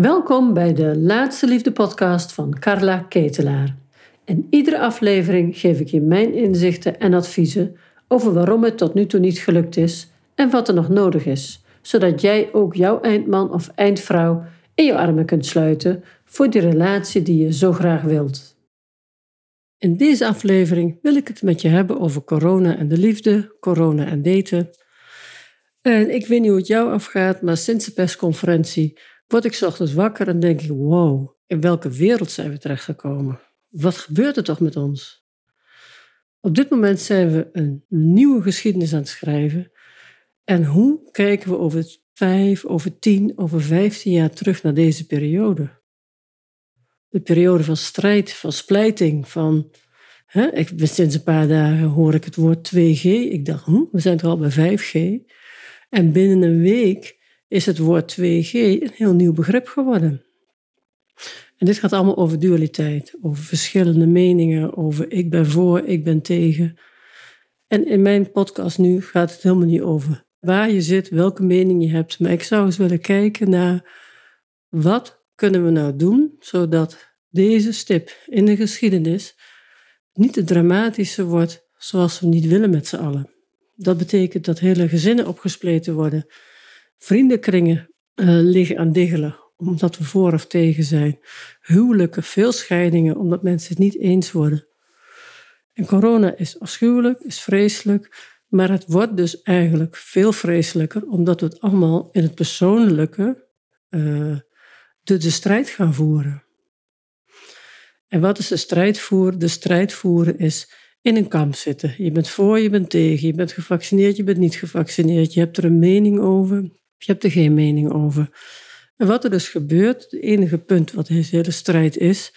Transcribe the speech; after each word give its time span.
Welkom 0.00 0.54
bij 0.54 0.74
de 0.74 0.98
Laatste 0.98 1.46
Liefde 1.46 1.72
podcast 1.72 2.32
van 2.32 2.58
Carla 2.58 2.98
Ketelaar. 2.98 3.76
In 4.24 4.46
iedere 4.50 4.78
aflevering 4.78 5.58
geef 5.58 5.80
ik 5.80 5.88
je 5.88 6.00
mijn 6.00 6.34
inzichten 6.34 6.98
en 7.00 7.14
adviezen 7.14 7.76
over 8.08 8.32
waarom 8.32 8.64
het 8.64 8.78
tot 8.78 8.94
nu 8.94 9.06
toe 9.06 9.20
niet 9.20 9.38
gelukt 9.38 9.76
is 9.76 10.10
en 10.34 10.50
wat 10.50 10.68
er 10.68 10.74
nog 10.74 10.88
nodig 10.88 11.26
is, 11.26 11.64
zodat 11.82 12.20
jij 12.20 12.48
ook 12.52 12.74
jouw 12.74 13.00
eindman 13.00 13.52
of 13.52 13.68
eindvrouw 13.68 14.44
in 14.74 14.84
je 14.84 14.96
armen 14.96 15.26
kunt 15.26 15.46
sluiten 15.46 16.04
voor 16.24 16.50
die 16.50 16.60
relatie 16.60 17.22
die 17.22 17.42
je 17.42 17.52
zo 17.52 17.72
graag 17.72 18.02
wilt. 18.02 18.56
In 19.78 19.96
deze 19.96 20.26
aflevering 20.26 20.98
wil 21.02 21.14
ik 21.14 21.28
het 21.28 21.42
met 21.42 21.60
je 21.60 21.68
hebben 21.68 22.00
over 22.00 22.24
corona 22.24 22.76
en 22.76 22.88
de 22.88 22.98
liefde, 22.98 23.56
corona 23.60 24.06
en 24.06 24.22
daten. 24.22 24.70
En 25.82 26.14
ik 26.14 26.26
weet 26.26 26.40
niet 26.40 26.48
hoe 26.48 26.58
het 26.58 26.66
jou 26.66 26.92
afgaat, 26.92 27.42
maar 27.42 27.56
sinds 27.56 27.84
de 27.84 27.92
persconferentie 27.92 28.98
word 29.26 29.44
ik 29.44 29.58
ochtends 29.62 29.92
wakker 29.92 30.28
en 30.28 30.40
denk 30.40 30.60
ik: 30.60 30.68
wow, 30.68 31.30
in 31.46 31.60
welke 31.60 31.90
wereld 31.90 32.30
zijn 32.30 32.50
we 32.50 32.58
terechtgekomen? 32.58 33.40
Wat 33.68 33.96
gebeurt 33.96 34.36
er 34.36 34.44
toch 34.44 34.60
met 34.60 34.76
ons? 34.76 35.26
Op 36.40 36.54
dit 36.54 36.70
moment 36.70 37.00
zijn 37.00 37.30
we 37.30 37.48
een 37.52 37.84
nieuwe 37.88 38.42
geschiedenis 38.42 38.92
aan 38.92 38.98
het 38.98 39.08
schrijven. 39.08 39.72
En 40.44 40.64
hoe 40.64 41.10
kijken 41.10 41.50
we 41.50 41.58
over 41.58 41.98
vijf, 42.14 42.64
over 42.64 42.98
tien, 42.98 43.32
over 43.36 43.62
vijftien 43.62 44.12
jaar 44.12 44.30
terug 44.30 44.62
naar 44.62 44.74
deze 44.74 45.06
periode? 45.06 45.70
De 47.08 47.20
periode 47.20 47.64
van 47.64 47.76
strijd, 47.76 48.32
van 48.32 48.52
splijting, 48.52 49.28
van. 49.28 49.70
Hè, 50.26 50.52
ik, 50.52 50.72
sinds 50.82 51.14
een 51.14 51.22
paar 51.22 51.48
dagen 51.48 51.86
hoor 51.86 52.14
ik 52.14 52.24
het 52.24 52.36
woord 52.36 52.72
2G. 52.74 53.02
Ik 53.04 53.44
dacht, 53.44 53.64
hm, 53.64 53.84
we 53.92 54.00
zijn 54.00 54.16
toch 54.16 54.30
al 54.30 54.38
bij 54.38 54.78
5G? 54.78 55.24
En 55.88 56.12
binnen 56.12 56.42
een 56.42 56.60
week 56.60 57.15
is 57.48 57.66
het 57.66 57.78
woord 57.78 58.12
2G 58.12 58.52
een 58.52 58.90
heel 58.94 59.14
nieuw 59.14 59.32
begrip 59.32 59.66
geworden. 59.66 60.24
En 61.56 61.66
dit 61.66 61.78
gaat 61.78 61.92
allemaal 61.92 62.16
over 62.16 62.38
dualiteit, 62.38 63.16
over 63.20 63.42
verschillende 63.42 64.06
meningen, 64.06 64.76
over 64.76 65.12
ik 65.12 65.30
ben 65.30 65.46
voor, 65.46 65.80
ik 65.80 66.04
ben 66.04 66.22
tegen. 66.22 66.78
En 67.66 67.86
in 67.86 68.02
mijn 68.02 68.30
podcast 68.30 68.78
nu 68.78 69.02
gaat 69.02 69.32
het 69.32 69.42
helemaal 69.42 69.66
niet 69.66 69.80
over 69.80 70.24
waar 70.38 70.70
je 70.70 70.82
zit, 70.82 71.08
welke 71.08 71.42
mening 71.42 71.82
je 71.82 71.90
hebt. 71.90 72.20
Maar 72.20 72.30
ik 72.30 72.42
zou 72.42 72.64
eens 72.64 72.76
willen 72.76 73.00
kijken 73.00 73.50
naar 73.50 73.94
wat 74.68 75.24
kunnen 75.34 75.64
we 75.64 75.70
nou 75.70 75.96
doen 75.96 76.36
zodat 76.38 77.14
deze 77.30 77.72
stip 77.72 78.10
in 78.26 78.44
de 78.44 78.56
geschiedenis 78.56 79.34
niet 80.12 80.32
te 80.32 80.44
dramatische 80.44 81.24
wordt 81.24 81.66
zoals 81.76 82.20
we 82.20 82.26
niet 82.26 82.46
willen 82.46 82.70
met 82.70 82.86
z'n 82.86 82.96
allen. 82.96 83.30
Dat 83.74 83.96
betekent 83.96 84.44
dat 84.44 84.58
hele 84.58 84.88
gezinnen 84.88 85.26
opgespleten 85.26 85.94
worden, 85.94 86.26
vriendenkringen 86.98 87.94
uh, 88.14 88.26
liggen 88.28 88.78
aan 88.78 88.92
diggelen 88.92 89.44
omdat 89.56 89.98
we 89.98 90.04
voor 90.04 90.32
of 90.32 90.46
tegen 90.46 90.84
zijn, 90.84 91.18
huwelijken, 91.60 92.22
veel 92.22 92.52
scheidingen 92.52 93.16
omdat 93.16 93.42
mensen 93.42 93.68
het 93.68 93.78
niet 93.78 93.98
eens 93.98 94.32
worden. 94.32 94.66
En 95.72 95.86
corona 95.86 96.36
is 96.36 96.60
afschuwelijk, 96.60 97.20
is 97.20 97.40
vreselijk, 97.40 98.34
maar 98.48 98.70
het 98.70 98.84
wordt 98.86 99.16
dus 99.16 99.42
eigenlijk 99.42 99.96
veel 99.96 100.32
vreselijker 100.32 101.06
omdat 101.08 101.40
we 101.40 101.46
het 101.46 101.60
allemaal 101.60 102.08
in 102.12 102.22
het 102.22 102.34
persoonlijke 102.34 103.44
uh, 103.90 104.36
de, 105.02 105.16
de 105.16 105.30
strijd 105.30 105.68
gaan 105.68 105.94
voeren. 105.94 106.44
En 108.08 108.20
wat 108.20 108.38
is 108.38 108.48
de 108.48 108.56
strijd 108.56 108.98
voeren? 108.98 109.38
De 109.38 109.48
strijd 109.48 109.92
voeren 109.92 110.38
is 110.38 110.72
in 111.00 111.16
een 111.16 111.28
kamp 111.28 111.54
zitten. 111.54 111.94
Je 111.98 112.10
bent 112.10 112.28
voor, 112.28 112.58
je 112.58 112.70
bent 112.70 112.90
tegen, 112.90 113.26
je 113.26 113.34
bent 113.34 113.52
gevaccineerd, 113.52 114.16
je 114.16 114.24
bent 114.24 114.38
niet 114.38 114.54
gevaccineerd. 114.54 115.34
Je 115.34 115.40
hebt 115.40 115.56
er 115.56 115.64
een 115.64 115.78
mening 115.78 116.20
over, 116.20 116.70
je 116.98 117.12
hebt 117.12 117.24
er 117.24 117.30
geen 117.30 117.54
mening 117.54 117.92
over. 117.92 118.30
En 118.96 119.06
wat 119.06 119.24
er 119.24 119.30
dus 119.30 119.48
gebeurt, 119.48 120.02
het 120.02 120.22
enige 120.22 120.58
punt 120.58 120.92
wat 120.92 121.06
deze 121.06 121.36
hele 121.36 121.50
strijd 121.50 121.96
is, 121.96 122.34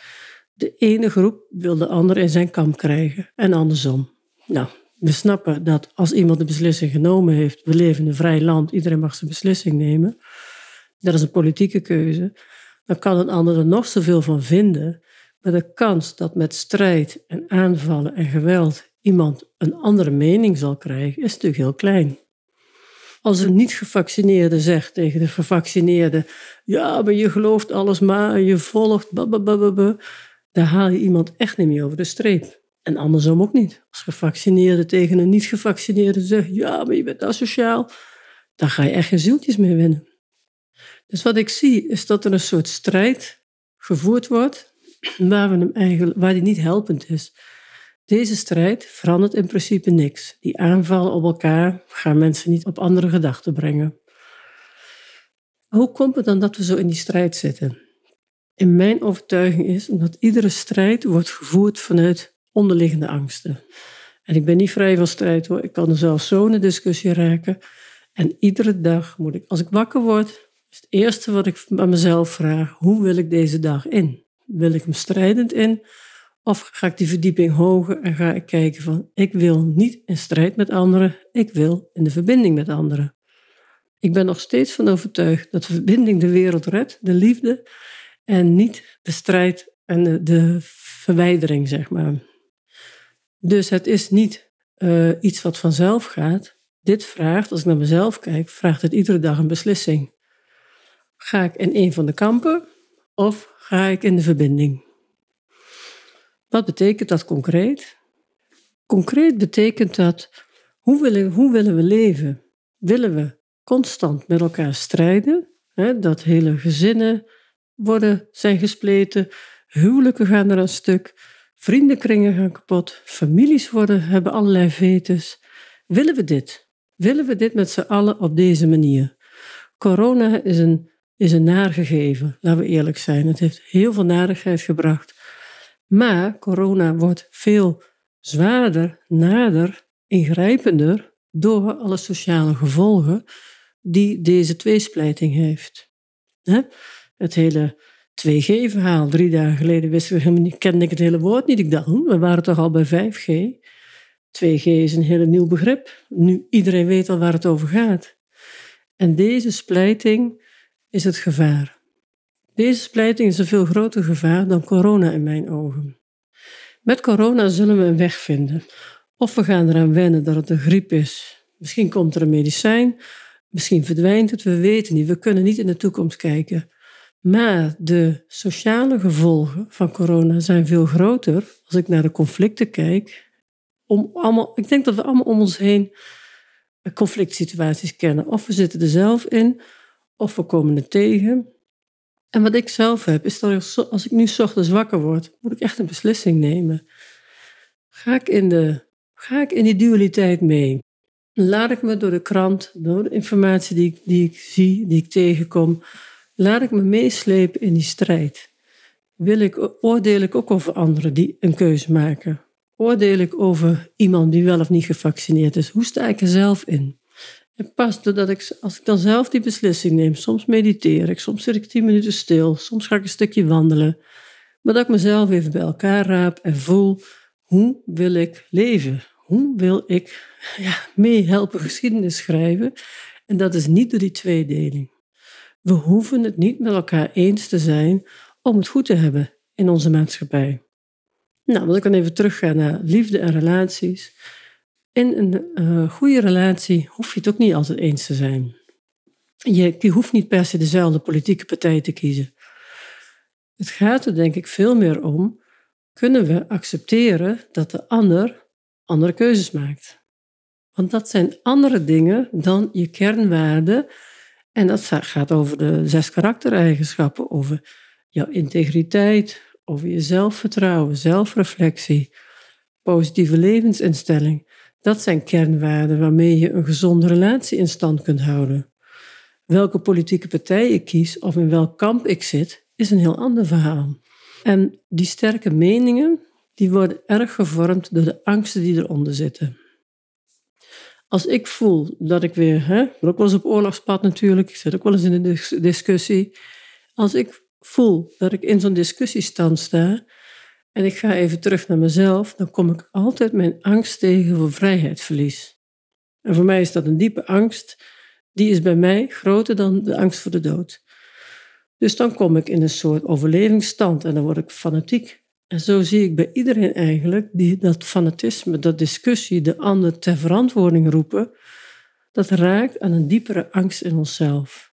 de 0.54 0.76
ene 0.78 1.10
groep 1.10 1.46
wil 1.50 1.78
de 1.78 1.88
andere 1.88 2.22
in 2.22 2.30
zijn 2.30 2.52
kamp 2.52 2.78
krijgen 2.78 3.30
en 3.36 3.54
andersom. 3.54 4.10
Nou, 4.46 4.68
we 4.96 5.12
snappen 5.12 5.64
dat 5.64 5.92
als 5.94 6.12
iemand 6.12 6.40
de 6.40 6.46
beslissing 6.46 6.92
genomen 6.92 7.34
heeft, 7.34 7.62
we 7.64 7.74
leven 7.74 8.02
in 8.02 8.08
een 8.08 8.16
vrij 8.16 8.42
land, 8.42 8.72
iedereen 8.72 9.00
mag 9.00 9.16
zijn 9.16 9.30
beslissing 9.30 9.76
nemen. 9.76 10.18
Dat 11.00 11.14
is 11.14 11.22
een 11.22 11.32
politieke 11.32 11.80
keuze. 11.80 12.34
Dan 12.86 13.00
kan 13.00 13.18
een 13.18 13.30
ander 13.30 13.58
er 13.58 13.66
nog 13.66 13.86
zoveel 13.86 14.22
van 14.22 14.44
vinden. 14.44 15.02
Maar 15.42 15.52
de 15.52 15.74
kans 15.74 16.16
dat 16.16 16.36
met 16.36 16.54
strijd 16.54 17.24
en 17.28 17.44
aanvallen 17.48 18.16
en 18.16 18.26
geweld 18.26 18.92
iemand 19.02 19.44
een 19.58 19.76
andere 19.76 20.12
mening 20.12 20.58
zal 20.58 20.78
krijgen, 20.78 21.24
is 21.24 21.34
natuurlijk 21.34 21.62
heel 21.62 21.74
klein. 21.74 22.18
Als 23.22 23.40
een 23.40 23.56
niet-gevaccineerde 23.56 24.60
zegt 24.60 24.94
tegen 24.94 25.20
de 25.20 25.28
gevaccineerde: 25.28 26.26
Ja, 26.64 27.02
maar 27.02 27.14
je 27.14 27.30
gelooft 27.30 27.72
alles 27.72 28.00
maar, 28.00 28.40
je 28.40 28.58
volgt, 28.58 29.16
daar 30.52 30.66
haal 30.66 30.90
je 30.90 30.98
iemand 30.98 31.36
echt 31.38 31.58
niet 31.58 31.68
meer 31.68 31.86
over 31.86 31.98
de 31.98 32.04
streep. 32.04 32.62
En 32.82 32.98
andersom 32.98 33.42
ook 33.42 33.54
niet. 33.54 33.86
Als 33.90 34.02
gevaccineerde 34.02 34.86
tegen 34.86 35.18
een 35.18 35.30
niet-gevaccineerde 35.30 36.22
zegt: 36.22 36.48
Ja, 36.52 36.84
maar 36.84 36.96
je 36.96 37.04
bent 37.04 37.24
asociaal, 37.24 37.90
dan 38.56 38.70
ga 38.70 38.84
je 38.84 38.92
echt 38.92 39.08
geen 39.08 39.20
zieltjes 39.20 39.58
meer 39.58 39.76
winnen. 39.76 40.08
Dus 41.08 41.24
wat 41.24 41.38
ik 41.38 41.50
zie 41.50 41.88
is 41.88 42.06
dat 42.06 42.26
er 42.26 42.34
een 42.34 42.40
soort 42.40 42.68
strijd 42.68 43.44
gevoerd 43.78 44.28
wordt 44.28 44.74
waar, 45.18 45.50
we 45.50 45.58
hem 45.58 45.72
eigenlijk, 45.74 46.20
waar 46.20 46.34
die 46.34 46.42
niet 46.42 46.58
helpend 46.58 47.10
is. 47.10 47.34
Deze 48.10 48.36
strijd 48.36 48.86
verandert 48.86 49.34
in 49.34 49.48
principe 49.48 49.90
niks. 49.90 50.38
Die 50.40 50.58
aanvallen 50.58 51.12
op 51.12 51.24
elkaar 51.24 51.84
gaan 51.88 52.18
mensen 52.18 52.52
niet 52.52 52.66
op 52.66 52.80
andere 52.80 53.10
gedachten 53.10 53.54
brengen. 53.54 54.00
Hoe 55.68 55.92
komt 55.92 56.16
het 56.16 56.26
dan 56.26 56.40
dat 56.40 56.58
we 56.58 56.64
zo 56.64 56.76
in 56.76 56.88
die 56.88 56.96
strijd 56.96 57.36
zitten? 57.36 57.78
In 58.56 58.76
mijn 58.76 59.02
overtuiging 59.02 59.68
is 59.68 59.86
dat 59.86 60.18
iedere 60.20 60.50
strijd 60.50 61.04
wordt 61.04 61.30
gevoerd 61.30 61.80
vanuit 61.80 62.36
onderliggende 62.52 63.08
angsten. 63.08 63.60
En 64.24 64.36
ik 64.36 64.46
ben 64.46 64.58
niet 64.58 64.72
vrij 64.72 64.98
van 64.98 65.08
strijd 65.08 65.48
hoor. 65.48 65.64
Ik 65.64 65.74
kan 65.74 65.90
er 65.90 65.98
zelfs 65.98 66.28
zo 66.28 66.46
in 66.46 66.54
een 66.54 66.62
discussie 66.62 67.14
raken. 67.14 67.58
En 68.14 68.36
iedere 68.40 68.82
dag 68.82 69.18
moet 69.18 69.36
ik, 69.36 69.44
als 69.48 69.60
ik 69.60 69.68
wakker 69.70 70.02
word, 70.02 70.28
is 70.70 70.78
het 70.78 70.88
eerste 70.90 71.32
wat 71.32 71.48
ik 71.48 71.66
aan 71.76 71.90
mezelf 71.90 72.30
vraag: 72.30 72.76
hoe 72.78 73.04
wil 73.04 73.18
ik 73.18 73.30
deze 73.30 73.60
dag 73.60 73.88
in? 73.88 74.26
Wil 74.46 74.74
ik 74.74 74.84
hem 74.84 74.94
strijdend 74.94 75.54
in? 75.54 75.82
Of 76.44 76.70
ga 76.72 76.88
ik 76.88 76.98
die 76.98 77.08
verdieping 77.08 77.54
hoger 77.54 78.02
en 78.02 78.16
ga 78.16 78.34
ik 78.34 78.46
kijken 78.46 78.84
van 78.84 79.10
ik 79.14 79.34
wil 79.34 79.64
niet 79.64 80.02
in 80.06 80.18
strijd 80.18 80.56
met 80.56 80.70
anderen, 80.70 81.18
ik 81.32 81.54
wil 81.54 81.90
in 81.94 82.04
de 82.04 82.12
verbinding 82.12 82.56
met 82.56 82.70
anderen. 82.70 83.16
Ik 84.00 84.14
ben 84.14 84.26
nog 84.26 84.40
steeds 84.40 84.72
van 84.72 84.88
overtuigd 84.88 85.52
dat 85.52 85.64
de 85.64 85.74
verbinding 85.74 86.20
de 86.20 86.30
wereld 86.30 86.66
redt, 86.66 86.98
de 87.02 87.14
liefde, 87.14 87.68
en 88.24 88.56
niet 88.56 89.00
de 89.02 89.12
strijd 89.12 89.76
en 89.86 90.04
de, 90.04 90.24
de 90.24 90.58
verwijdering, 91.04 91.68
zeg 91.68 91.90
maar. 91.90 92.14
Dus 93.40 93.70
het 93.70 93.88
is 93.88 94.10
niet 94.10 94.52
uh, 94.78 95.12
iets 95.20 95.42
wat 95.42 95.58
vanzelf 95.58 96.06
gaat. 96.06 96.58
Dit 96.82 97.06
vraagt, 97.06 97.52
als 97.52 97.60
ik 97.60 97.66
naar 97.66 97.78
mezelf 97.78 98.20
kijk, 98.20 98.50
vraagt 98.50 98.82
het 98.82 98.94
iedere 98.94 99.20
dag 99.20 99.38
een 99.38 99.48
beslissing. 99.48 100.14
Ga 101.18 101.44
ik 101.44 101.56
in 101.56 101.76
een 101.76 101.94
van 101.94 102.06
de 102.06 102.14
kampen 102.14 102.68
of 103.14 103.54
ga 103.58 103.86
ik 103.86 104.04
in 104.04 104.16
de 104.16 104.22
verbinding? 104.22 104.89
Wat 106.50 106.66
betekent 106.66 107.10
dat 107.10 107.26
concreet? 107.26 107.98
Concreet 108.86 109.38
betekent 109.38 109.96
dat 109.96 110.30
hoe 110.80 111.02
willen, 111.02 111.32
hoe 111.32 111.52
willen 111.52 111.76
we 111.76 111.84
leven? 111.84 112.44
Willen 112.78 113.16
we 113.16 113.38
constant 113.64 114.28
met 114.28 114.42
elkaar 114.42 114.74
strijden? 114.74 115.48
Hè, 115.74 116.00
dat 116.00 116.24
hele 116.24 116.58
gezinnen 116.58 117.26
worden, 117.76 118.28
zijn 118.32 118.60
gespleten, 118.60 119.28
huwelijken 119.68 120.26
gaan 120.26 120.50
er 120.50 120.58
een 120.58 120.70
stuk, 120.70 121.14
vriendenkringen 121.56 122.34
gaan 122.34 122.52
kapot, 122.52 123.02
families 123.06 123.70
worden, 123.70 124.02
hebben 124.02 124.32
allerlei 124.32 124.70
vetes. 124.70 125.44
Willen 125.86 126.16
we 126.16 126.24
dit? 126.24 126.70
Willen 126.96 127.26
we 127.26 127.36
dit 127.36 127.54
met 127.54 127.70
z'n 127.70 127.80
allen 127.80 128.20
op 128.20 128.36
deze 128.36 128.68
manier? 128.68 129.16
Corona 129.78 130.44
is 130.44 130.58
een, 130.58 130.90
is 131.16 131.32
een 131.32 131.44
naargegeven, 131.44 132.38
laten 132.40 132.60
we 132.60 132.68
eerlijk 132.68 132.98
zijn. 132.98 133.28
Het 133.28 133.40
heeft 133.40 133.62
heel 133.62 133.94
veel 133.94 134.06
narigheid 134.06 134.62
gebracht. 134.62 135.19
Maar 135.90 136.40
corona 136.40 136.96
wordt 136.96 137.28
veel 137.30 137.84
zwaarder, 138.20 139.06
nader, 139.08 139.88
ingrijpender 140.08 141.14
door 141.32 141.74
alle 141.74 141.98
sociale 141.98 142.56
gevolgen 142.56 143.24
die 143.82 144.22
deze 144.22 144.56
tweesplijting 144.56 145.34
heeft. 145.34 145.92
Het 147.18 147.36
hele 147.36 147.78
2G-verhaal, 148.28 149.10
drie 149.10 149.30
dagen 149.30 149.58
geleden 149.58 149.90
wisten 149.90 150.16
we 150.16 150.22
helemaal 150.22 150.44
niet, 150.44 150.58
kende 150.58 150.86
ik 150.86 150.90
het 150.90 151.00
hele 151.00 151.20
woord 151.20 151.46
niet. 151.46 151.60
Ik 151.60 151.72
dacht, 151.72 151.86
hm, 151.86 152.04
we 152.04 152.20
waren 152.20 152.44
toch 152.44 152.58
al 152.58 152.72
bij 152.72 152.86
5G. 152.86 153.60
2G 154.32 154.64
is 154.64 154.96
een 154.96 155.04
hele 155.04 155.26
nieuw 155.26 155.48
begrip. 155.48 156.06
Nu 156.08 156.48
iedereen 156.50 156.86
weet 156.86 157.10
al 157.10 157.18
waar 157.18 157.34
het 157.34 157.46
over 157.46 157.68
gaat. 157.68 158.18
En 158.96 159.16
deze 159.16 159.52
splijting 159.52 160.48
is 160.90 161.04
het 161.04 161.18
gevaar. 161.18 161.79
Deze 162.60 162.82
splijting 162.82 163.30
is 163.30 163.38
een 163.38 163.46
veel 163.46 163.66
groter 163.66 164.04
gevaar 164.04 164.48
dan 164.48 164.64
corona 164.64 165.12
in 165.12 165.24
mijn 165.24 165.50
ogen. 165.50 165.98
Met 166.82 167.02
corona 167.02 167.48
zullen 167.48 167.78
we 167.78 167.84
een 167.84 167.98
weg 167.98 168.16
vinden. 168.16 168.64
Of 169.18 169.36
we 169.36 169.44
gaan 169.44 169.70
eraan 169.70 169.94
wennen 169.94 170.24
dat 170.24 170.36
het 170.36 170.50
een 170.50 170.60
griep 170.60 170.92
is. 170.92 171.44
Misschien 171.58 171.90
komt 171.90 172.16
er 172.16 172.22
een 172.22 172.30
medicijn, 172.30 173.02
misschien 173.50 173.86
verdwijnt 173.86 174.32
het, 174.32 174.44
we 174.44 174.60
weten 174.60 174.96
niet. 174.96 175.08
We 175.08 175.20
kunnen 175.20 175.44
niet 175.44 175.58
in 175.58 175.66
de 175.66 175.76
toekomst 175.76 176.18
kijken. 176.18 176.70
Maar 177.20 177.76
de 177.78 178.24
sociale 178.28 179.00
gevolgen 179.00 179.66
van 179.70 179.92
corona 179.92 180.40
zijn 180.40 180.68
veel 180.68 180.86
groter 180.86 181.44
als 181.66 181.76
ik 181.76 181.88
naar 181.88 182.02
de 182.02 182.12
conflicten 182.12 182.70
kijk. 182.70 183.32
Om 183.86 184.10
allemaal, 184.14 184.52
ik 184.56 184.68
denk 184.68 184.86
dat 184.86 184.96
we 184.96 185.04
allemaal 185.04 185.24
om 185.24 185.40
ons 185.40 185.58
heen 185.58 185.96
conflict 186.94 187.34
situaties 187.34 187.96
kennen. 187.96 188.28
Of 188.28 188.48
we 188.48 188.54
zitten 188.54 188.82
er 188.82 188.88
zelf 188.88 189.26
in, 189.26 189.62
of 190.16 190.36
we 190.36 190.44
komen 190.44 190.76
er 190.76 190.88
tegen. 190.88 191.58
En 192.30 192.42
wat 192.42 192.56
ik 192.56 192.70
zelf 192.70 193.06
heb, 193.06 193.26
is 193.26 193.40
dat 193.40 193.90
als 193.90 194.06
ik 194.06 194.12
nu 194.12 194.28
ochtends 194.38 194.70
wakker 194.70 195.02
word, 195.02 195.38
moet 195.42 195.52
ik 195.52 195.60
echt 195.60 195.80
een 195.80 195.86
beslissing 195.86 196.40
nemen. 196.40 196.88
Ga 197.90 198.16
ik 198.16 198.30
in, 198.30 198.50
de, 198.50 198.86
ga 199.14 199.42
ik 199.42 199.52
in 199.52 199.64
die 199.64 199.76
dualiteit 199.76 200.42
mee? 200.42 200.80
Laat 201.34 201.72
ik 201.72 201.82
me 201.82 201.98
door 201.98 202.12
de 202.12 202.22
krant, 202.22 202.72
door 202.74 203.04
de 203.04 203.10
informatie 203.10 203.76
die 203.76 203.88
ik, 203.88 204.02
die 204.04 204.26
ik 204.26 204.38
zie, 204.38 204.88
die 204.88 204.98
ik 204.98 205.10
tegenkom, 205.10 205.84
laat 206.36 206.62
ik 206.62 206.72
me 206.72 206.82
meeslepen 206.82 207.62
in 207.62 207.74
die 207.74 207.84
strijd? 207.84 208.50
Wil 209.16 209.40
ik, 209.40 209.72
oordeel 209.82 210.22
ik 210.22 210.36
ook 210.36 210.52
over 210.52 210.74
anderen 210.74 211.14
die 211.14 211.38
een 211.40 211.56
keuze 211.56 211.92
maken? 211.92 212.42
Oordeel 212.76 213.18
ik 213.18 213.40
over 213.40 213.92
iemand 213.96 214.32
die 214.32 214.44
wel 214.44 214.60
of 214.60 214.70
niet 214.70 214.86
gevaccineerd 214.86 215.56
is? 215.56 215.70
Hoe 215.70 215.86
sta 215.86 216.08
ik 216.08 216.22
er 216.22 216.28
zelf 216.28 216.64
in? 216.64 216.99
En 217.60 217.74
pas 217.74 218.04
doordat 218.04 218.30
ik, 218.30 218.58
als 218.62 218.80
ik 218.80 218.86
dan 218.86 218.98
zelf 218.98 219.30
die 219.30 219.42
beslissing 219.42 219.94
neem, 219.94 220.16
soms 220.16 220.46
mediteer 220.46 221.10
ik, 221.10 221.20
soms 221.20 221.44
zit 221.44 221.56
ik 221.56 221.66
tien 221.66 221.86
minuten 221.86 222.14
stil, 222.14 222.56
soms 222.56 222.88
ga 222.88 222.96
ik 222.96 223.02
een 223.02 223.10
stukje 223.10 223.46
wandelen, 223.46 223.98
maar 224.62 224.74
dat 224.74 224.84
ik 224.84 224.90
mezelf 224.90 225.30
even 225.30 225.52
bij 225.52 225.62
elkaar 225.62 226.06
raap 226.06 226.40
en 226.42 226.58
voel, 226.58 227.00
hoe 227.44 227.82
wil 227.86 228.14
ik 228.14 228.48
leven? 228.50 229.04
Hoe 229.16 229.54
wil 229.58 229.84
ik 229.86 230.38
ja, 230.68 230.78
meehelpen 230.96 231.60
geschiedenis 231.60 232.18
schrijven? 232.18 232.74
En 233.26 233.38
dat 233.38 233.56
is 233.56 233.68
niet 233.68 233.90
door 233.90 234.00
die 234.00 234.12
tweedeling. 234.12 234.92
We 235.62 235.74
hoeven 235.74 236.24
het 236.24 236.38
niet 236.38 236.60
met 236.60 236.74
elkaar 236.74 237.12
eens 237.14 237.48
te 237.48 237.60
zijn 237.60 238.08
om 238.42 238.58
het 238.58 238.68
goed 238.68 238.86
te 238.86 238.96
hebben 238.96 239.34
in 239.56 239.70
onze 239.70 239.90
maatschappij. 239.90 240.64
Nou, 241.44 241.68
als 241.68 241.78
ik 241.78 241.84
dan 241.84 241.94
even 241.94 242.14
terugga 242.14 242.54
naar 242.54 242.80
liefde 242.84 243.20
en 243.20 243.32
relaties. 243.32 244.14
In 245.00 245.18
een 245.18 245.52
uh, 245.56 245.92
goede 245.92 246.20
relatie 246.20 246.90
hoef 246.92 247.14
je 247.14 247.20
het 247.20 247.30
ook 247.30 247.38
niet 247.38 247.54
altijd 247.54 247.80
eens 247.80 248.06
te 248.06 248.14
zijn. 248.14 248.56
Je, 249.36 249.76
je 249.80 249.90
hoeft 249.90 250.12
niet 250.12 250.28
per 250.28 250.46
se 250.46 250.58
dezelfde 250.58 251.00
politieke 251.00 251.46
partij 251.46 251.82
te 251.82 251.92
kiezen. 251.92 252.34
Het 253.56 253.70
gaat 253.70 254.06
er 254.06 254.16
denk 254.16 254.36
ik 254.36 254.48
veel 254.48 254.76
meer 254.76 255.04
om, 255.04 255.42
kunnen 255.94 256.26
we 256.26 256.50
accepteren 256.50 257.40
dat 257.52 257.72
de 257.72 257.88
ander 257.88 258.46
andere 258.86 259.14
keuzes 259.14 259.52
maakt? 259.52 260.00
Want 260.72 260.92
dat 260.92 261.10
zijn 261.10 261.38
andere 261.44 261.84
dingen 261.84 262.30
dan 262.32 262.70
je 262.72 262.88
kernwaarden. 262.88 263.88
En 264.52 264.68
dat 264.68 264.82
gaat 264.92 265.32
over 265.32 265.58
de 265.58 265.88
zes 265.88 266.10
karaktereigenschappen, 266.10 267.32
over 267.32 267.70
jouw 268.10 268.28
integriteit, 268.28 269.42
over 269.66 269.88
je 269.88 270.02
zelfvertrouwen, 270.02 270.98
zelfreflectie, 270.98 272.16
positieve 272.82 273.38
levensinstelling. 273.38 274.49
Dat 274.82 275.02
zijn 275.02 275.24
kernwaarden 275.24 276.00
waarmee 276.00 276.40
je 276.40 276.52
een 276.52 276.66
gezonde 276.66 277.08
relatie 277.08 277.58
in 277.58 277.68
stand 277.68 278.02
kunt 278.02 278.22
houden. 278.22 278.74
Welke 279.46 279.80
politieke 279.80 280.28
partij 280.28 280.70
ik 280.70 280.86
kies 280.86 281.20
of 281.20 281.36
in 281.36 281.50
welk 281.50 281.78
kamp 281.78 282.08
ik 282.08 282.24
zit, 282.24 282.68
is 282.76 282.92
een 282.92 282.98
heel 282.98 283.18
ander 283.18 283.46
verhaal. 283.46 283.98
En 284.44 284.82
die 284.88 285.06
sterke 285.06 285.50
meningen, 285.50 286.20
die 286.54 286.72
worden 286.72 287.00
erg 287.06 287.34
gevormd 287.34 287.94
door 287.94 288.04
de 288.04 288.24
angsten 288.24 288.62
die 288.62 288.76
eronder 288.76 289.14
zitten. 289.14 289.58
Als 291.08 291.26
ik 291.26 291.48
voel 291.48 291.96
dat 292.00 292.24
ik 292.24 292.36
weer, 292.36 292.68
hè, 292.68 292.82
ook 293.02 293.18
wel 293.18 293.26
eens 293.26 293.36
op 293.36 293.46
oorlogspad 293.46 294.02
natuurlijk, 294.02 294.50
ik 294.50 294.56
zit 294.56 294.76
ook 294.76 294.84
wel 294.84 294.94
eens 294.94 295.04
in 295.04 295.14
een 295.14 295.40
discussie. 295.62 296.38
Als 296.94 297.14
ik 297.14 297.44
voel 297.60 298.14
dat 298.18 298.34
ik 298.34 298.42
in 298.42 298.60
zo'n 298.60 298.74
discussiestand 298.74 299.60
sta 299.60 300.06
en 300.80 300.86
ik 300.86 300.98
ga 300.98 301.14
even 301.14 301.40
terug 301.40 301.68
naar 301.68 301.78
mezelf, 301.78 302.36
dan 302.36 302.52
kom 302.52 302.70
ik 302.70 302.88
altijd 302.92 303.34
mijn 303.34 303.58
angst 303.62 304.00
tegen 304.00 304.36
voor 304.36 304.52
vrijheidsverlies. 304.52 305.60
En 306.22 306.36
voor 306.36 306.46
mij 306.46 306.62
is 306.62 306.72
dat 306.72 306.86
een 306.86 306.98
diepe 306.98 307.26
angst, 307.26 307.84
die 308.34 308.50
is 308.50 308.62
bij 308.62 308.76
mij 308.76 309.08
groter 309.08 309.56
dan 309.56 309.84
de 309.84 309.98
angst 309.98 310.20
voor 310.20 310.32
de 310.32 310.40
dood. 310.40 310.84
Dus 311.78 311.96
dan 311.96 312.14
kom 312.14 312.38
ik 312.38 312.50
in 312.50 312.62
een 312.62 312.70
soort 312.70 313.04
overlevingsstand 313.04 314.06
en 314.06 314.14
dan 314.14 314.24
word 314.24 314.38
ik 314.38 314.50
fanatiek. 314.50 315.24
En 315.48 315.60
zo 315.60 315.82
zie 315.82 316.04
ik 316.04 316.16
bij 316.16 316.30
iedereen 316.34 316.74
eigenlijk 316.74 317.30
die 317.32 317.58
dat 317.58 317.84
fanatisme, 317.84 318.60
dat 318.60 318.78
discussie, 318.78 319.42
de 319.42 319.58
ander 319.58 320.00
ter 320.00 320.18
verantwoording 320.18 320.92
roepen, 320.92 321.32
dat 322.12 322.30
raakt 322.30 322.80
aan 322.80 322.92
een 322.92 323.08
diepere 323.08 323.52
angst 323.52 323.82
in 323.82 323.96
onszelf. 323.96 324.74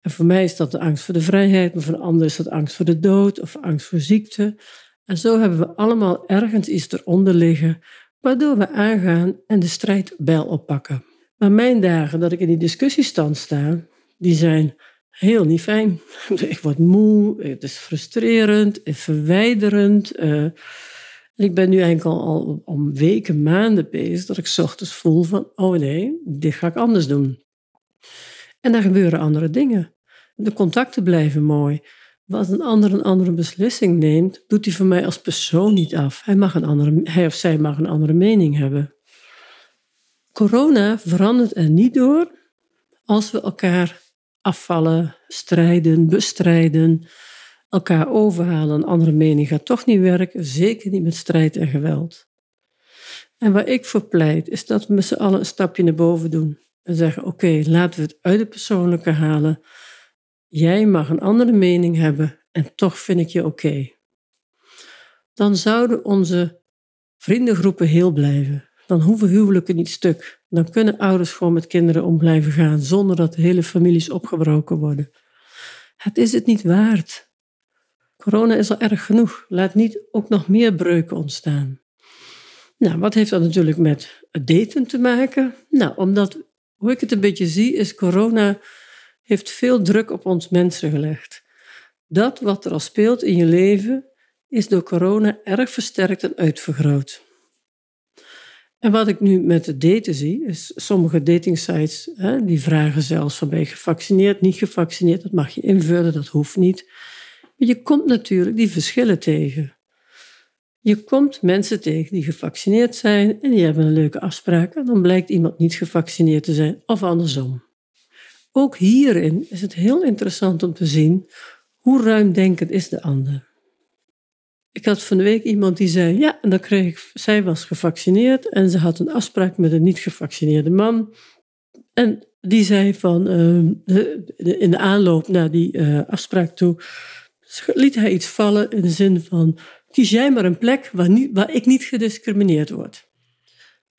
En 0.00 0.10
voor 0.10 0.26
mij 0.26 0.44
is 0.44 0.56
dat 0.56 0.70
de 0.70 0.80
angst 0.80 1.04
voor 1.04 1.14
de 1.14 1.20
vrijheid, 1.20 1.74
maar 1.74 1.82
voor 1.82 1.94
een 1.94 2.00
ander 2.00 2.26
is 2.26 2.36
dat 2.36 2.48
angst 2.48 2.76
voor 2.76 2.84
de 2.84 2.98
dood 2.98 3.40
of 3.40 3.56
angst 3.56 3.86
voor 3.86 4.00
ziekte. 4.00 4.56
En 5.04 5.18
zo 5.18 5.40
hebben 5.40 5.58
we 5.58 5.74
allemaal 5.74 6.28
ergens 6.28 6.68
iets 6.68 6.92
eronder 6.92 7.34
liggen, 7.34 7.82
waardoor 8.20 8.58
we 8.58 8.68
aangaan 8.68 9.40
en 9.46 9.60
de 9.60 9.66
strijd 9.66 10.14
bijl 10.18 10.44
oppakken. 10.44 11.04
Maar 11.36 11.52
mijn 11.52 11.80
dagen 11.80 12.20
dat 12.20 12.32
ik 12.32 12.40
in 12.40 12.46
die 12.46 12.56
discussiestand 12.56 13.36
sta, 13.36 13.86
die 14.18 14.34
zijn 14.34 14.74
heel 15.10 15.44
niet 15.44 15.60
fijn. 15.60 16.00
Ik 16.48 16.58
word 16.58 16.78
moe, 16.78 17.42
het 17.42 17.62
is 17.62 17.76
frustrerend, 17.76 18.80
verwijderend. 18.84 20.20
Uh, 20.20 20.46
ik 21.36 21.54
ben 21.54 21.70
nu 21.70 21.80
eigenlijk 21.80 22.16
al, 22.16 22.22
al 22.22 22.62
om 22.64 22.94
weken, 22.94 23.42
maanden 23.42 23.90
bezig 23.90 24.26
dat 24.26 24.36
ik 24.36 24.54
ochtends 24.56 24.94
voel 24.94 25.22
van, 25.22 25.50
oh 25.54 25.78
nee, 25.78 26.20
dit 26.24 26.54
ga 26.54 26.66
ik 26.66 26.76
anders 26.76 27.06
doen. 27.06 27.42
En 28.60 28.72
dan 28.72 28.82
gebeuren 28.82 29.18
andere 29.18 29.50
dingen. 29.50 29.94
De 30.34 30.52
contacten 30.52 31.02
blijven 31.02 31.42
mooi. 31.42 31.80
Als 32.28 32.48
een 32.48 32.62
ander 32.62 32.92
een 32.92 33.02
andere 33.02 33.32
beslissing 33.32 33.98
neemt, 33.98 34.44
doet 34.46 34.64
hij 34.64 34.74
voor 34.74 34.86
mij 34.86 35.04
als 35.04 35.20
persoon 35.20 35.74
niet 35.74 35.96
af. 35.96 36.22
Hij, 36.24 36.36
mag 36.36 36.54
een 36.54 36.64
andere, 36.64 37.00
hij 37.04 37.26
of 37.26 37.34
zij 37.34 37.58
mag 37.58 37.78
een 37.78 37.88
andere 37.88 38.12
mening 38.12 38.56
hebben. 38.58 38.94
Corona 40.32 40.98
verandert 40.98 41.56
er 41.56 41.70
niet 41.70 41.94
door 41.94 42.30
als 43.04 43.30
we 43.30 43.40
elkaar 43.40 44.00
afvallen, 44.40 45.16
strijden, 45.28 46.08
bestrijden, 46.08 47.06
elkaar 47.68 48.10
overhalen. 48.10 48.74
Een 48.74 48.84
andere 48.84 49.12
mening 49.12 49.48
gaat 49.48 49.64
toch 49.64 49.86
niet 49.86 50.00
werken, 50.00 50.44
zeker 50.44 50.90
niet 50.90 51.02
met 51.02 51.14
strijd 51.14 51.56
en 51.56 51.68
geweld. 51.68 52.30
En 53.38 53.52
waar 53.52 53.66
ik 53.66 53.84
voor 53.84 54.08
pleit, 54.08 54.48
is 54.48 54.66
dat 54.66 54.86
we 54.86 54.94
met 54.94 55.04
z'n 55.04 55.14
allen 55.14 55.38
een 55.38 55.46
stapje 55.46 55.82
naar 55.82 55.94
boven 55.94 56.30
doen. 56.30 56.58
En 56.82 56.94
zeggen, 56.94 57.24
oké, 57.24 57.62
laten 57.66 58.00
we 58.00 58.06
het 58.06 58.18
uit 58.20 58.40
het 58.40 58.48
persoonlijke 58.48 59.10
halen. 59.10 59.60
Jij 60.54 60.86
mag 60.86 61.08
een 61.08 61.20
andere 61.20 61.52
mening 61.52 61.96
hebben 61.96 62.38
en 62.50 62.74
toch 62.74 62.98
vind 62.98 63.20
ik 63.20 63.28
je 63.28 63.44
oké. 63.44 63.90
Dan 65.34 65.56
zouden 65.56 66.04
onze 66.04 66.60
vriendengroepen 67.18 67.86
heel 67.86 68.10
blijven. 68.12 68.68
Dan 68.86 69.00
hoeven 69.00 69.28
huwelijken 69.28 69.76
niet 69.76 69.88
stuk. 69.88 70.42
Dan 70.48 70.70
kunnen 70.70 70.98
ouders 70.98 71.32
gewoon 71.32 71.52
met 71.52 71.66
kinderen 71.66 72.04
om 72.04 72.18
blijven 72.18 72.52
gaan 72.52 72.80
zonder 72.80 73.16
dat 73.16 73.34
hele 73.34 73.62
families 73.62 74.10
opgebroken 74.10 74.76
worden. 74.76 75.10
Het 75.96 76.18
is 76.18 76.32
het 76.32 76.46
niet 76.46 76.62
waard. 76.62 77.30
Corona 78.16 78.54
is 78.54 78.70
al 78.70 78.78
erg 78.80 79.06
genoeg. 79.06 79.44
Laat 79.48 79.74
niet 79.74 80.00
ook 80.10 80.28
nog 80.28 80.48
meer 80.48 80.74
breuken 80.74 81.16
ontstaan. 81.16 81.80
Nou, 82.78 82.98
wat 82.98 83.14
heeft 83.14 83.30
dat 83.30 83.42
natuurlijk 83.42 83.76
met 83.76 84.22
daten 84.30 84.86
te 84.86 84.98
maken? 84.98 85.54
Nou, 85.68 85.92
omdat, 85.96 86.38
hoe 86.74 86.90
ik 86.90 87.00
het 87.00 87.12
een 87.12 87.20
beetje 87.20 87.46
zie, 87.46 87.74
is 87.74 87.94
corona 87.94 88.60
heeft 89.22 89.50
veel 89.50 89.82
druk 89.82 90.10
op 90.10 90.26
ons 90.26 90.48
mensen 90.48 90.90
gelegd. 90.90 91.42
Dat 92.06 92.40
wat 92.40 92.64
er 92.64 92.72
al 92.72 92.80
speelt 92.80 93.22
in 93.22 93.36
je 93.36 93.46
leven, 93.46 94.06
is 94.48 94.68
door 94.68 94.82
corona 94.82 95.38
erg 95.44 95.70
versterkt 95.70 96.22
en 96.22 96.36
uitvergroot. 96.36 97.22
En 98.78 98.92
wat 98.92 99.08
ik 99.08 99.20
nu 99.20 99.40
met 99.40 99.66
het 99.66 99.80
daten 99.80 100.14
zie, 100.14 100.44
is 100.46 100.72
sommige 100.74 101.22
datingsites 101.22 102.10
hè, 102.14 102.44
die 102.44 102.60
vragen 102.60 103.02
zelfs 103.02 103.38
van 103.38 103.48
ben 103.48 103.58
je 103.58 103.66
gevaccineerd, 103.66 104.40
niet 104.40 104.56
gevaccineerd, 104.56 105.22
dat 105.22 105.32
mag 105.32 105.50
je 105.50 105.60
invullen, 105.60 106.12
dat 106.12 106.26
hoeft 106.26 106.56
niet. 106.56 106.90
Maar 107.56 107.68
je 107.68 107.82
komt 107.82 108.06
natuurlijk 108.06 108.56
die 108.56 108.70
verschillen 108.70 109.18
tegen. 109.18 109.76
Je 110.80 110.96
komt 111.04 111.42
mensen 111.42 111.80
tegen 111.80 112.12
die 112.12 112.24
gevaccineerd 112.24 112.94
zijn 112.94 113.42
en 113.42 113.50
die 113.50 113.64
hebben 113.64 113.86
een 113.86 113.92
leuke 113.92 114.20
afspraak 114.20 114.74
en 114.74 114.84
dan 114.84 115.02
blijkt 115.02 115.30
iemand 115.30 115.58
niet 115.58 115.74
gevaccineerd 115.74 116.42
te 116.44 116.54
zijn 116.54 116.82
of 116.86 117.02
andersom. 117.02 117.62
Ook 118.52 118.76
hierin 118.76 119.46
is 119.50 119.60
het 119.60 119.74
heel 119.74 120.02
interessant 120.02 120.62
om 120.62 120.72
te 120.72 120.86
zien 120.86 121.30
hoe 121.78 122.02
ruimdenkend 122.02 122.70
is 122.70 122.88
de 122.88 123.02
ander. 123.02 123.50
Ik 124.72 124.84
had 124.84 125.02
van 125.02 125.16
de 125.16 125.22
week 125.22 125.42
iemand 125.42 125.76
die 125.76 125.88
zei, 125.88 126.18
ja, 126.18 126.38
en 126.42 126.50
dan 126.50 126.60
kreeg 126.60 126.86
ik, 126.86 127.10
zij 127.14 127.42
was 127.42 127.64
gevaccineerd 127.64 128.48
en 128.48 128.70
ze 128.70 128.78
had 128.78 128.98
een 128.98 129.12
afspraak 129.12 129.56
met 129.56 129.72
een 129.72 129.82
niet 129.82 129.98
gevaccineerde 129.98 130.70
man. 130.70 131.14
En 131.92 132.26
die 132.40 132.64
zei 132.64 132.94
van, 132.94 133.28
ehm, 133.28 133.96
in 134.60 134.70
de 134.70 134.78
aanloop 134.78 135.28
naar 135.28 135.50
die 135.50 135.76
uh, 135.76 136.00
afspraak 136.06 136.56
toe, 136.56 136.76
liet 137.66 137.94
hij 137.94 138.12
iets 138.12 138.26
vallen 138.26 138.70
in 138.70 138.82
de 138.82 138.90
zin 138.90 139.20
van, 139.20 139.58
kies 139.90 140.10
jij 140.10 140.32
maar 140.32 140.44
een 140.44 140.58
plek 140.58 140.90
waar, 140.92 141.10
niet, 141.10 141.30
waar 141.32 141.54
ik 141.54 141.66
niet 141.66 141.84
gediscrimineerd 141.84 142.70
word. 142.70 143.10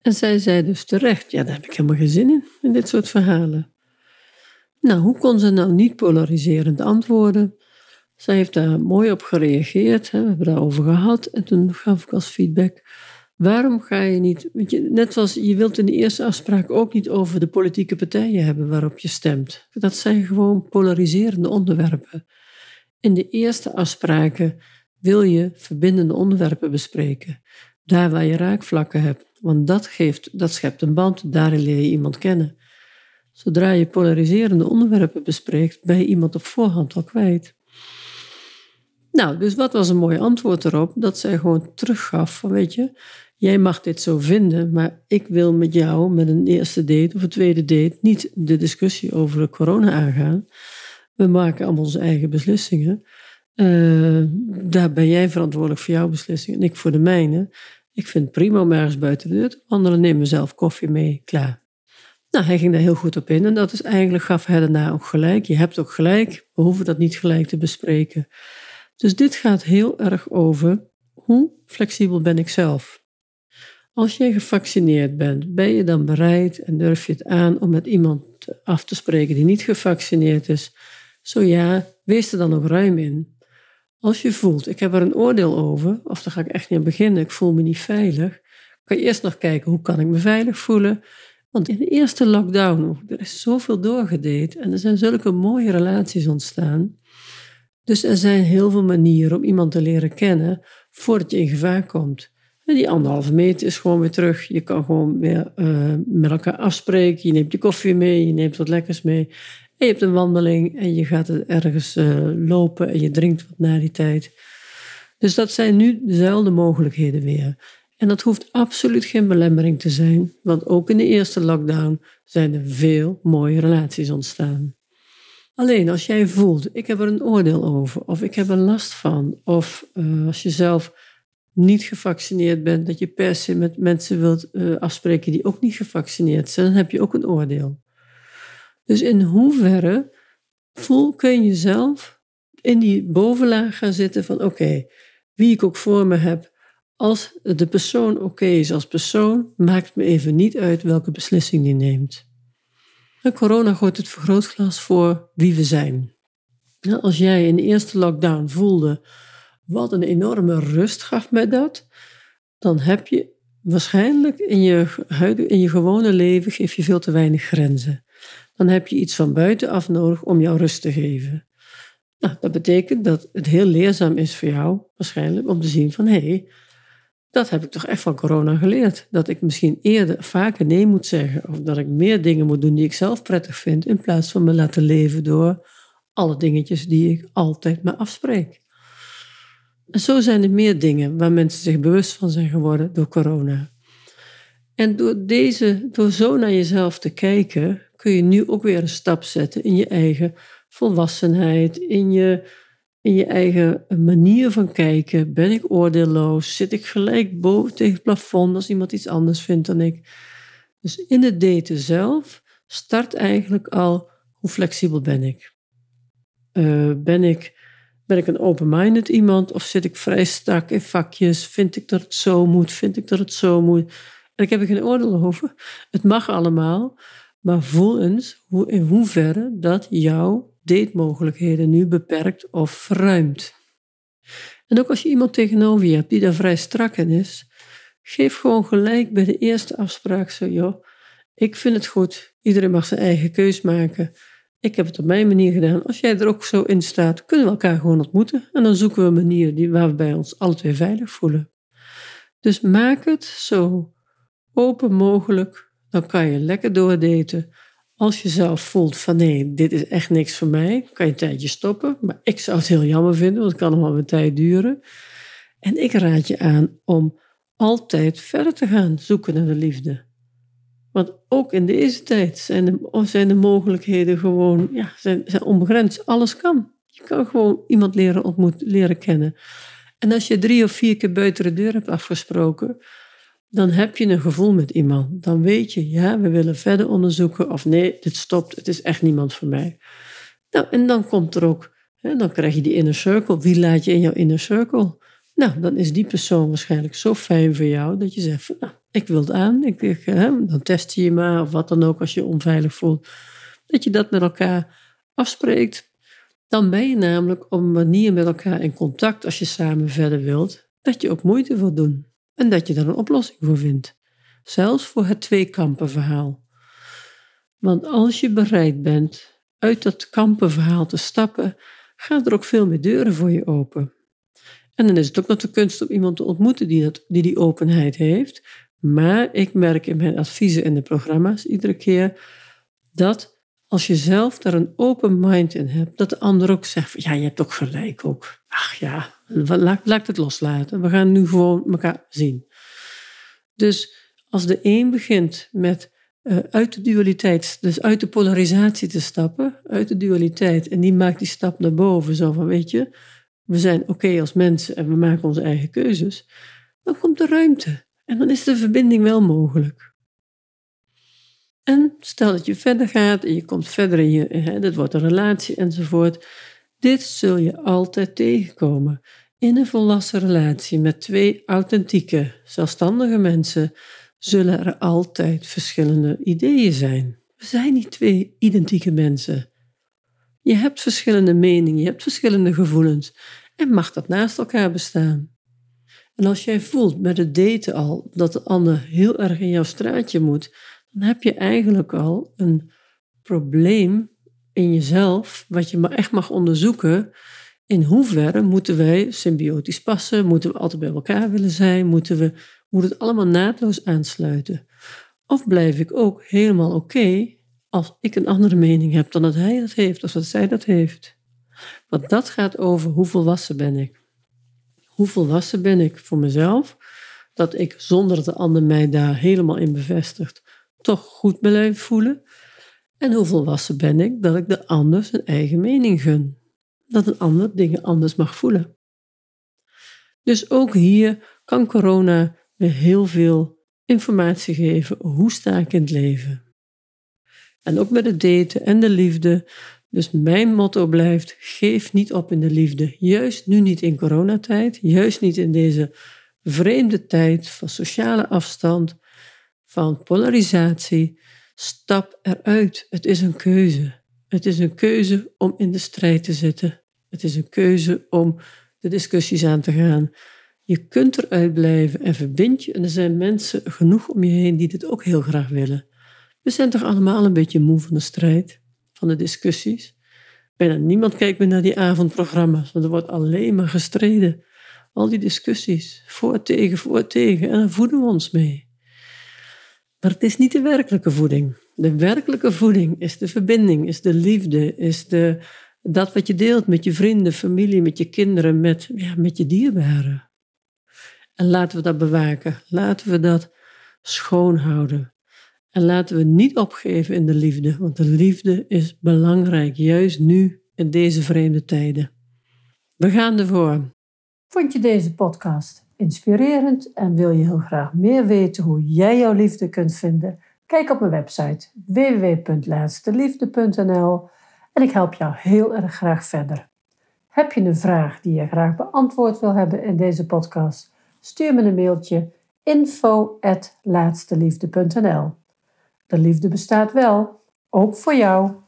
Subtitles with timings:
[0.02, 2.88] En zij zei dus terecht, ja, daar heb ik helemaal geen zin in, in dit
[2.88, 3.73] soort verhalen.
[4.84, 7.56] Nou, hoe kon ze nou niet polariserend antwoorden?
[8.16, 10.12] Zij heeft daar mooi op gereageerd.
[10.12, 10.22] Hè.
[10.22, 11.26] We hebben daarover gehad.
[11.26, 12.82] En toen gaf ik als feedback.
[13.36, 17.10] Waarom ga je niet, je, net zoals je wilt in de eerste afspraak ook niet
[17.10, 19.68] over de politieke partijen hebben waarop je stemt.
[19.72, 22.26] Dat zijn gewoon polariserende onderwerpen.
[23.00, 24.58] In de eerste afspraken
[25.00, 27.42] wil je verbindende onderwerpen bespreken.
[27.84, 29.32] Daar waar je raakvlakken hebt.
[29.40, 32.58] Want dat, geeft, dat schept een band, daarin leer je iemand kennen.
[33.34, 37.56] Zodra je polariserende onderwerpen bespreekt, ben je iemand op voorhand al kwijt.
[39.12, 40.92] Nou, dus wat was een mooi antwoord erop?
[40.96, 43.00] Dat zij gewoon teruggaf van, weet je,
[43.38, 47.24] jij mag dit zo vinden, maar ik wil met jou met een eerste date of
[47.24, 50.46] een tweede date niet de discussie over de corona aangaan.
[51.16, 53.04] We maken allemaal onze eigen beslissingen.
[53.56, 54.24] Uh,
[54.64, 57.56] daar ben jij verantwoordelijk voor jouw beslissingen en ik voor de mijne.
[57.92, 61.63] Ik vind het prima om ergens buiten de deur te wandelen, mezelf koffie mee, klaar.
[62.34, 64.92] Nou, hij ging daar heel goed op in en dat is eigenlijk, gaf hij daarna
[64.92, 65.46] ook gelijk.
[65.46, 68.28] Je hebt ook gelijk, we hoeven dat niet gelijk te bespreken.
[68.96, 73.04] Dus dit gaat heel erg over hoe flexibel ben ik zelf.
[73.94, 77.86] Als jij gevaccineerd bent, ben je dan bereid en durf je het aan om met
[77.86, 78.26] iemand
[78.64, 80.76] af te spreken die niet gevaccineerd is?
[81.22, 83.38] Zo ja, wees er dan ook ruim in.
[84.00, 86.80] Als je voelt, ik heb er een oordeel over, of daar ga ik echt niet
[86.80, 88.40] aan beginnen, ik voel me niet veilig,
[88.84, 91.04] kan je eerst nog kijken hoe kan ik me veilig voelen.
[91.54, 96.28] Want in de eerste lockdown, er is zoveel doorgedate en er zijn zulke mooie relaties
[96.28, 96.98] ontstaan.
[97.84, 101.86] Dus er zijn heel veel manieren om iemand te leren kennen voordat je in gevaar
[101.86, 102.32] komt.
[102.66, 104.48] Die anderhalve meter is gewoon weer terug.
[104.48, 107.28] Je kan gewoon weer uh, met elkaar afspreken.
[107.28, 109.28] Je neemt je koffie mee, je neemt wat lekkers mee.
[109.78, 113.60] En je hebt een wandeling en je gaat ergens uh, lopen en je drinkt wat
[113.60, 114.32] na die tijd.
[115.18, 117.58] Dus dat zijn nu dezelfde mogelijkheden weer.
[117.98, 122.54] En dat hoeft absoluut geen belemmering te zijn, want ook in de eerste lockdown zijn
[122.54, 124.76] er veel mooie relaties ontstaan.
[125.56, 128.94] Alleen als jij voelt, ik heb er een oordeel over, of ik heb er last
[128.94, 130.94] van, of uh, als je zelf
[131.54, 135.76] niet gevaccineerd bent, dat je per se met mensen wilt uh, afspreken die ook niet
[135.76, 137.82] gevaccineerd zijn, dan heb je ook een oordeel.
[138.86, 140.12] Dus in hoeverre
[140.74, 142.22] voel kun je jezelf
[142.62, 144.86] in die bovenlaag gaan zitten van oké,
[145.34, 146.53] wie ik ook voor me heb,
[146.96, 151.76] als de persoon oké is als persoon, maakt me even niet uit welke beslissing die
[151.76, 152.32] neemt.
[153.22, 156.16] En corona gooit het vergrootglas voor wie we zijn.
[157.02, 159.08] Als jij in de eerste lockdown voelde,
[159.66, 161.88] wat een enorme rust gaf mij dat,
[162.60, 163.32] dan heb je
[163.62, 164.88] waarschijnlijk in je,
[165.48, 168.06] in je gewone leven geef je veel te weinig grenzen.
[168.56, 171.48] Dan heb je iets van buitenaf nodig om jou rust te geven.
[172.20, 176.06] Nou, dat betekent dat het heel leerzaam is voor jou, waarschijnlijk, om te zien van
[176.06, 176.48] hé, hey,
[177.34, 179.08] dat heb ik toch echt van corona geleerd.
[179.12, 181.50] Dat ik misschien eerder vaker nee moet zeggen.
[181.50, 183.86] Of dat ik meer dingen moet doen die ik zelf prettig vind.
[183.86, 185.68] In plaats van me laten leven door
[186.14, 188.62] alle dingetjes die ik altijd me afspreek.
[189.90, 193.70] En zo zijn er meer dingen waar mensen zich bewust van zijn geworden door corona.
[194.76, 198.90] En door, deze, door zo naar jezelf te kijken, kun je nu ook weer een
[198.90, 200.34] stap zetten in je eigen
[200.70, 202.50] volwassenheid, in je
[203.04, 205.34] in je eigen manier van kijken.
[205.34, 206.56] Ben ik oordeelloos?
[206.56, 210.10] Zit ik gelijk boven tegen het plafond als iemand iets anders vindt dan ik?
[210.80, 215.54] Dus in het daten zelf start eigenlijk al hoe flexibel ben ik?
[216.54, 217.60] Uh, ben ik,
[218.06, 221.48] ben ik een open-minded iemand of zit ik vrij strak in vakjes?
[221.48, 222.72] Vind ik dat het zo moet?
[222.72, 223.92] Vind ik dat het zo moet?
[224.36, 225.54] En ik heb er geen oordeel over.
[225.92, 227.00] Het mag allemaal.
[227.40, 233.54] Maar voel eens hoe, in hoeverre dat jou datemogelijkheden nu beperkt of verruimt.
[234.68, 237.50] En ook als je iemand tegenover je hebt die daar vrij strak in is,
[238.02, 240.86] geef gewoon gelijk bij de eerste afspraak zo, joh,
[241.34, 244.12] ik vind het goed, iedereen mag zijn eigen keus maken.
[244.60, 245.84] Ik heb het op mijn manier gedaan.
[245.84, 248.50] Als jij er ook zo in staat, kunnen we elkaar gewoon ontmoeten.
[248.52, 251.52] En dan zoeken we een manier die, waar we bij ons alle twee veilig voelen.
[252.40, 253.94] Dus maak het zo
[254.54, 255.72] open mogelijk.
[255.90, 257.54] Dan kan je lekker doordaten.
[257.96, 261.18] Als je zelf voelt van nee, dit is echt niks voor mij, kan je een
[261.18, 261.98] tijdje stoppen.
[262.02, 264.80] Maar ik zou het heel jammer vinden, want het kan nog wel een tijd duren.
[265.60, 267.20] En ik raad je aan om
[267.56, 270.06] altijd verder te gaan zoeken naar de liefde.
[270.92, 276.06] Want ook in deze tijd zijn de, mogelijkheden gewoon ja, zijn, zijn onbegrensd.
[276.06, 276.72] Alles kan.
[276.86, 279.36] Je kan gewoon iemand leren ontmoeten, leren kennen.
[280.00, 282.78] En als je drie of vier keer buiten de deur hebt afgesproken,
[283.54, 285.24] dan heb je een gevoel met iemand.
[285.24, 289.02] Dan weet je, ja, we willen verder onderzoeken of nee, dit stopt, het is echt
[289.02, 289.78] niemand voor mij.
[290.52, 293.40] Nou, en dan komt er ook, hè, dan krijg je die inner circle.
[293.40, 294.98] Wie laat je in jouw inner circle?
[295.36, 298.74] Nou, dan is die persoon waarschijnlijk zo fijn voor jou dat je zegt, van, nou,
[298.92, 299.64] ik wil het aan.
[299.64, 302.74] Ik, hè, dan test je je maar of wat dan ook als je je onveilig
[302.74, 303.08] voelt.
[303.66, 304.80] Dat je dat met elkaar
[305.14, 305.92] afspreekt.
[306.48, 310.22] Dan ben je namelijk op een manier met elkaar in contact als je samen verder
[310.22, 313.98] wilt, dat je ook moeite wilt doen en dat je daar een oplossing voor vindt.
[314.44, 316.44] Zelfs voor het tweekampenverhaal.
[317.58, 321.56] Want als je bereid bent uit dat kampenverhaal te stappen,
[321.96, 323.94] gaan er ook veel meer deuren voor je open.
[324.76, 327.22] En dan is het ook nog de kunst om iemand te ontmoeten die, dat, die
[327.22, 328.48] die openheid heeft.
[328.80, 332.20] Maar ik merk in mijn adviezen en de programma's iedere keer
[332.92, 336.92] dat als je zelf daar een open mind in hebt, dat de ander ook zegt:
[336.92, 338.44] van, Ja, je hebt ook gelijk ook.
[338.48, 340.82] Ach ja, laat, laat het loslaten.
[340.82, 342.46] We gaan nu gewoon elkaar zien.
[343.56, 343.96] Dus
[344.30, 345.92] als de een begint met
[346.24, 350.94] uh, uit de dualiteit, dus uit de polarisatie te stappen, uit de dualiteit, en die
[350.94, 352.98] maakt die stap naar boven, zo van: Weet je,
[353.44, 356.30] we zijn oké als mensen en we maken onze eigen keuzes,
[356.84, 357.86] dan komt de ruimte.
[358.06, 359.94] En dan is de verbinding wel mogelijk.
[361.64, 364.94] En stel dat je verder gaat en je komt verder in je, hè, dat wordt
[364.94, 366.28] een relatie enzovoort.
[366.80, 369.02] Dit zul je altijd tegenkomen.
[369.44, 373.74] In een volwassen relatie met twee authentieke, zelfstandige mensen
[374.18, 377.20] zullen er altijd verschillende ideeën zijn.
[377.36, 379.50] We zijn niet twee identieke mensen.
[380.42, 383.16] Je hebt verschillende meningen, je hebt verschillende gevoelens
[383.56, 385.32] en mag dat naast elkaar bestaan.
[386.16, 389.64] En als jij voelt met het daten al dat de ander heel erg in jouw
[389.64, 390.56] straatje moet,
[390.90, 392.72] dan heb je eigenlijk al een
[393.24, 394.10] probleem
[394.54, 397.12] in jezelf, wat je maar echt mag onderzoeken.
[397.74, 400.26] In hoeverre moeten wij symbiotisch passen?
[400.26, 401.86] Moeten we altijd bij elkaar willen zijn?
[401.86, 402.34] Moeten we,
[402.70, 404.68] moet het allemaal naadloos aansluiten?
[405.26, 407.36] Of blijf ik ook helemaal oké
[407.70, 410.64] als ik een andere mening heb dan dat hij dat heeft of dat zij dat
[410.64, 411.18] heeft?
[411.88, 414.02] Want dat gaat over hoe volwassen ben ik.
[414.86, 416.78] Hoe volwassen ben ik voor mezelf,
[417.34, 420.44] dat ik zonder dat de ander mij daar helemaal in bevestigt,
[420.82, 422.22] toch goed blijf voelen.
[422.98, 426.42] En hoe volwassen ben ik dat ik de ander zijn eigen mening gun.
[426.86, 428.78] Dat een ander dingen anders mag voelen.
[430.24, 434.98] Dus ook hier kan corona weer heel veel informatie geven.
[435.00, 436.44] Hoe sta ik in het leven?
[437.62, 439.50] En ook met het daten en de liefde.
[439.90, 442.96] Dus mijn motto blijft: geef niet op in de liefde.
[443.00, 445.96] Juist nu niet in coronatijd, juist niet in deze
[446.44, 448.96] vreemde tijd van sociale afstand,
[449.66, 451.20] van polarisatie.
[451.56, 452.86] Stap eruit.
[452.90, 454.03] Het is een keuze.
[454.34, 456.82] Het is een keuze om in de strijd te zitten.
[457.10, 458.40] Het is een keuze om
[458.80, 460.10] de discussies aan te gaan.
[460.64, 462.74] Je kunt eruit blijven en verbind je.
[462.74, 465.86] En er zijn mensen genoeg om je heen die dit ook heel graag willen.
[466.42, 469.98] We zijn toch allemaal een beetje moe van de strijd, van de discussies.
[470.56, 474.44] Bijna niemand kijkt meer naar die avondprogramma's, want er wordt alleen maar gestreden.
[474.94, 478.70] Al die discussies, voor, tegen, voor, tegen, en daar voeden we ons mee.
[480.00, 481.63] Maar het is niet de werkelijke voeding.
[481.76, 485.40] De werkelijke voeding is de verbinding, is de liefde, is de,
[485.82, 489.46] dat wat je deelt met je vrienden, familie, met je kinderen, met, ja, met je
[489.46, 490.30] dierbaren.
[491.36, 492.62] En laten we dat bewaken.
[492.68, 493.52] Laten we dat
[494.02, 495.14] schoonhouden.
[495.70, 500.62] En laten we niet opgeven in de liefde, want de liefde is belangrijk, juist nu
[500.76, 502.12] in deze vreemde tijden.
[502.96, 503.92] We gaan ervoor.
[504.48, 509.34] Vond je deze podcast inspirerend en wil je heel graag meer weten hoe jij jouw
[509.34, 510.40] liefde kunt vinden?
[510.66, 514.30] Kijk op mijn website www.laatsteliefde.nl
[514.74, 516.70] en ik help jou heel erg graag verder.
[517.28, 520.94] Heb je een vraag die je graag beantwoord wil hebben in deze podcast?
[521.20, 522.32] Stuur me een mailtje
[522.64, 525.34] info@laatsteliefde.nl.
[526.08, 528.63] De liefde bestaat wel, ook voor jou.